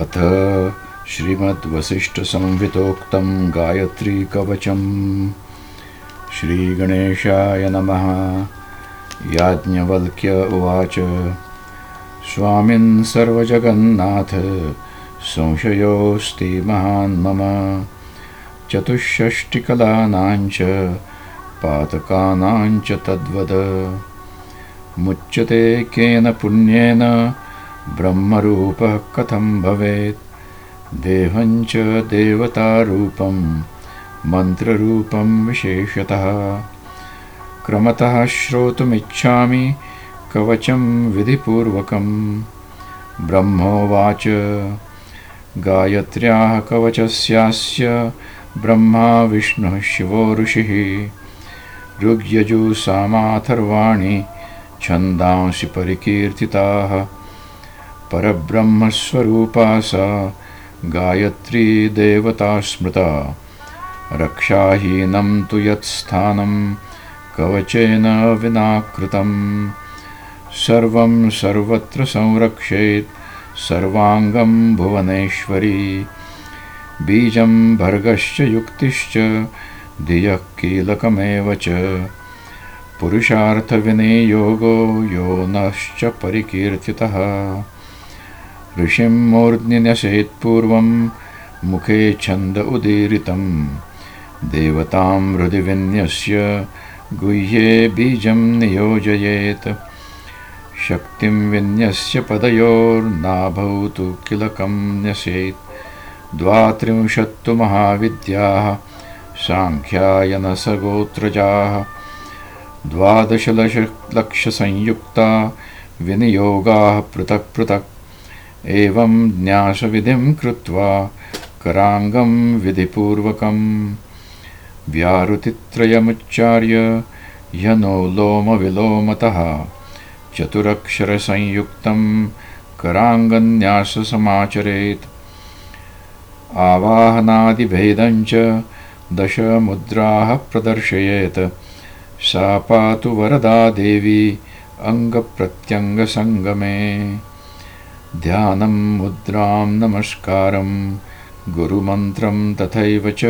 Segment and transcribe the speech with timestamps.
[0.00, 0.18] अथ
[1.08, 5.30] श्रीमद्वसिष्ठसंहितोक्तं गायत्रीकवचम्।
[6.32, 8.46] श्रीगणेशाय नमः।
[9.32, 11.24] याज्ञवल्क्य उवाच।
[12.34, 14.62] स्वामिन् सर्वजगन्नाथ
[15.20, 17.84] संशयोऽस्ति महान् मम।
[18.70, 20.58] चतुष्षष्टिकलानाञ्च
[21.62, 23.52] पातकानाञ्च तद्वद।
[24.98, 27.34] मुच्यते केन पुण्येन
[27.88, 30.16] ब्रह्मरूपः कथं भवेत्?
[30.94, 31.72] देवञ्च
[32.10, 33.62] देवतारूपं
[34.26, 36.58] मन्त्ररूपं विशेषतः।
[37.66, 39.74] क्रमतः श्रोतुमिच्छामि
[40.34, 42.40] कवचं विधिपूर्वकं
[43.20, 44.24] ब्रह्मोवाच।
[45.58, 48.12] गायत्र्याः कवचस्यास्य
[48.58, 51.10] ब्रह्मा विष्णुः शिवो ऋषिः।
[52.04, 54.24] ऋग्यजुसामाथर्वाणि
[54.82, 57.19] छन्दांसि परिकीर्तिताः
[58.12, 60.34] परब्रह्मस्वरूपा सा
[60.84, 63.36] गायत्री देवता स्मृता।
[64.12, 66.74] रक्षाहीनं तु यत्स्थानं
[67.36, 69.70] कवचेन विनाकृतं
[70.52, 76.06] सर्वं सर्वत्र संरक्षेत् सर्वाङ्गं भुवनेश्वरी।
[77.02, 79.46] बीजं भर्गश्च युक्तिश्च
[80.02, 81.68] धियः कीलकमेव च।
[83.00, 87.16] पुरुषार्थविनियोगो यो नश्च परिकीर्तितः
[88.78, 90.88] ऋषिं मूर्ध्निन्यसेत्पूर्वं
[91.70, 93.42] मुखे छन्द उदीरितं
[94.52, 96.34] देवतां हृदि विन्यस्य
[97.20, 99.68] गुह्ये बीजं नियोजयेत्।
[100.86, 105.66] शक्तिं विन्यस्य पदयोर्नाभौ तु किलकं न्यसेत्
[106.38, 108.66] द्वात्रिंशत्तु महाविद्याः
[109.46, 110.52] साङ्ख्यायनसगोत्रजाः
[112.90, 114.08] द्वादशलक्षसंयुक्ता
[116.06, 117.88] विनियोगाः पृथक् पृथक्
[118.66, 121.10] एवं न्यासविधिं कृत्वा
[121.64, 123.94] कराङ्गं विधिपूर्वकम्
[124.90, 127.02] व्यारुतित्रयमुच्चार्य
[127.54, 129.66] ह्यनो लोमविलोमतः
[130.36, 132.00] चतुरक्षरसंयुक्तं
[132.80, 135.06] कराङ्गन्याससमाचरेत्।
[136.56, 138.34] आवाहनादिभेदञ्च
[139.12, 141.50] दशमुद्राः प्रदर्शयेत्।
[142.20, 144.38] सा पातु वरदा देवी
[144.82, 146.76] अङ्गप्रत्यङ्गसङ्गमे
[148.16, 150.98] ध्यानं मुद्रां नमस्कारं
[151.48, 153.24] गुरुमन्त्रं तथैव च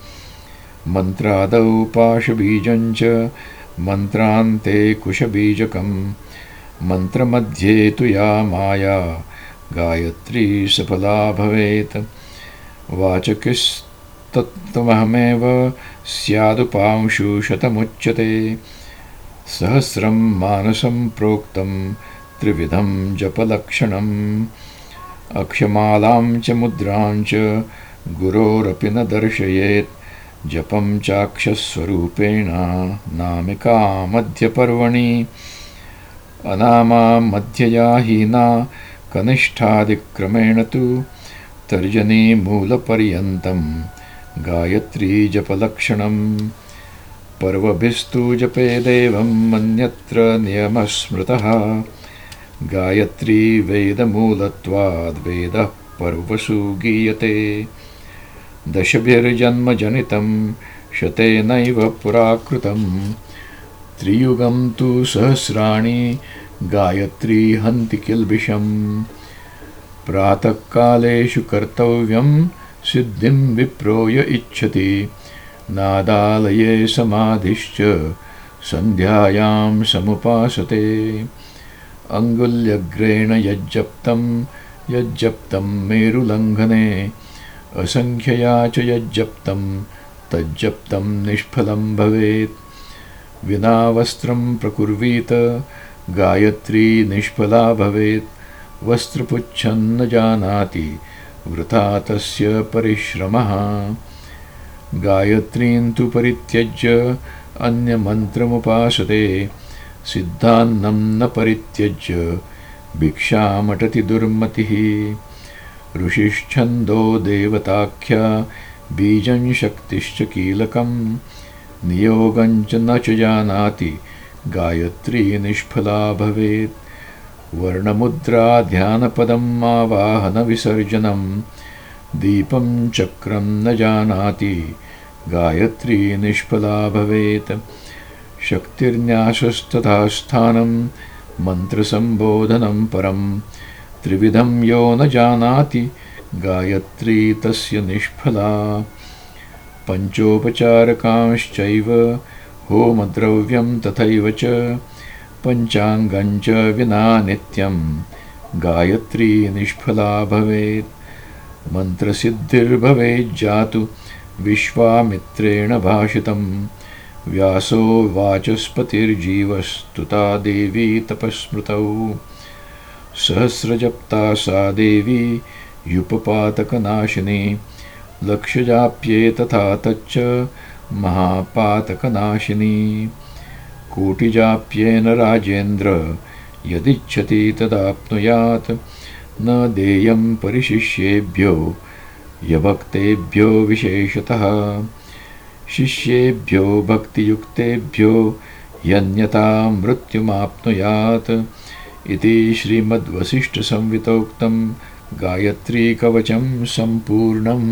[0.87, 3.31] मन्त्रादौ पाशबीजं च
[3.81, 6.12] मन्त्रान्ते कुशबीजकम्।
[6.83, 9.25] मन्त्रमध्ये तु या माया
[9.73, 11.97] गायत्री सफला भवेत्।
[12.90, 15.73] वाचकिस्तत्त्वमहमेव
[16.07, 18.59] स्यादुपांशुशतमुच्यते
[19.47, 21.95] सहस्रं मानसं प्रोक्तं
[22.40, 24.47] त्रिविधं जपलक्षणम्।
[25.37, 27.64] अक्षमालां च मुद्रां च
[28.09, 30.05] गुरोरपि न दर्शयेत्
[30.52, 32.48] जपं चाक्षस्वरूपेण
[33.18, 33.78] नामिका
[34.12, 35.08] मध्यपर्वणि
[36.52, 38.46] अनामा मध्यया हीना
[39.14, 40.84] कनिष्ठादिक्रमेण तु
[41.70, 43.60] तर्जनीमूलपर्यन्तं
[44.46, 46.20] गायत्रीजपलक्षणम्
[47.42, 51.46] पर्वभिस्तु जपेदेवं मन्यत्र नियमः स्मृतः
[52.74, 53.38] गायत्री
[53.70, 55.66] वेदमूलत्वाद्वेदः
[55.98, 57.34] पर्वसु गीयते
[58.68, 60.52] दशभिर्जन्मजनितं
[61.00, 63.12] शतेनैव पुराकृतम्
[64.00, 66.18] त्रियुगं तु सहस्राणि
[66.62, 69.04] गायत्री हन्ति किल्बिषम्
[70.06, 72.49] प्रातःकालेषु कर्तव्यं
[72.85, 75.11] सिद्धिं विप्रोय इच्छति।
[75.70, 77.78] नादालये समाधिश्च
[78.70, 80.85] सन्ध्यायां समुपासते।
[82.11, 84.44] अङ्गुल्यग्रेण यज्जप्तं
[84.90, 87.11] यज्जप्तं मेरुलङ्घने
[87.75, 89.82] असङ्ख्यया च यज्जप्तं
[90.32, 92.50] तज्जप्तं निष्फलं भवेत्।
[93.46, 95.32] विना वस्त्रं प्रकुर्वीत
[96.11, 98.25] गायत्री निष्फला भवेत्।
[98.85, 100.99] वस्त्रपुच्छन्न जानाति
[101.46, 103.50] वृथा तस्य परिश्रमः।
[104.94, 107.18] गायत्रीं तु परित्यज्य
[107.61, 109.50] अन्यमन्त्रमुपासते।
[110.04, 112.40] सिद्धान्नं न परित्यज्य
[112.96, 114.73] भिक्षामटति दुर्मतिः
[115.96, 118.40] ऋषिश्छन्दो देवताख्या
[118.92, 121.16] बीजं शक्तिश्च कीलकम्
[121.84, 123.98] नियोगञ्च न च जानाति
[124.48, 126.72] गायत्री निष्फला भवेत्।
[127.54, 131.40] वर्णमुद्रा ध्यानपदम् आवाहनविसर्जनं
[132.16, 134.76] दीपं चक्रं न जानाति
[135.28, 137.52] गायत्री निष्फला भवेत्।
[138.50, 140.86] शक्तिर्न्यासस्तथा स्थानं
[141.40, 143.40] मन्त्रसम्बोधनं परं
[144.06, 145.90] त्रिविधं यो न जानाति।
[146.34, 148.84] गायत्री तस्य निष्फला।
[149.88, 152.20] पञ्चोपचारकांश्चैव
[152.70, 154.76] होमद्रव्यं तथैव च।
[155.44, 158.02] पञ्चाङ्गञ्च विना नित्यं।
[158.56, 163.88] गायत्री निष्फला भवेत्। मन्त्रसिद्धिर्भवेज्जातु
[164.40, 166.66] विश्वामित्रेण भाषितम्।
[167.28, 172.14] व्यासो वाचस्पतिर्जीवस्तुता देवी तपस्मृतौ
[173.16, 175.40] सहस्रजप्ता सा देवी
[175.88, 177.58] युपपातकनाशिनी
[178.25, 180.18] लक्ष्यजाप्ये तथा तच्च
[180.92, 182.76] महापातकनाशिनी।
[183.94, 186.18] कोटिजाप्येन राजेन्द्र
[186.66, 188.70] यदिच्छति तदाप्नुयात्
[189.42, 191.76] न देयं परिशिष्येभ्यो
[192.44, 194.42] यभक्तेभ्यो विशेषतः।
[195.76, 198.40] शिष्येभ्यो भक्तियुक्तेभ्यो
[198.87, 201.30] यन्यता मृत्युमाप्नुयात्
[202.14, 204.54] इति श्रीमद्वसिष्ठसंवितोक्तं
[205.22, 207.66] गायत्रीकवचं सम्पूर्णम्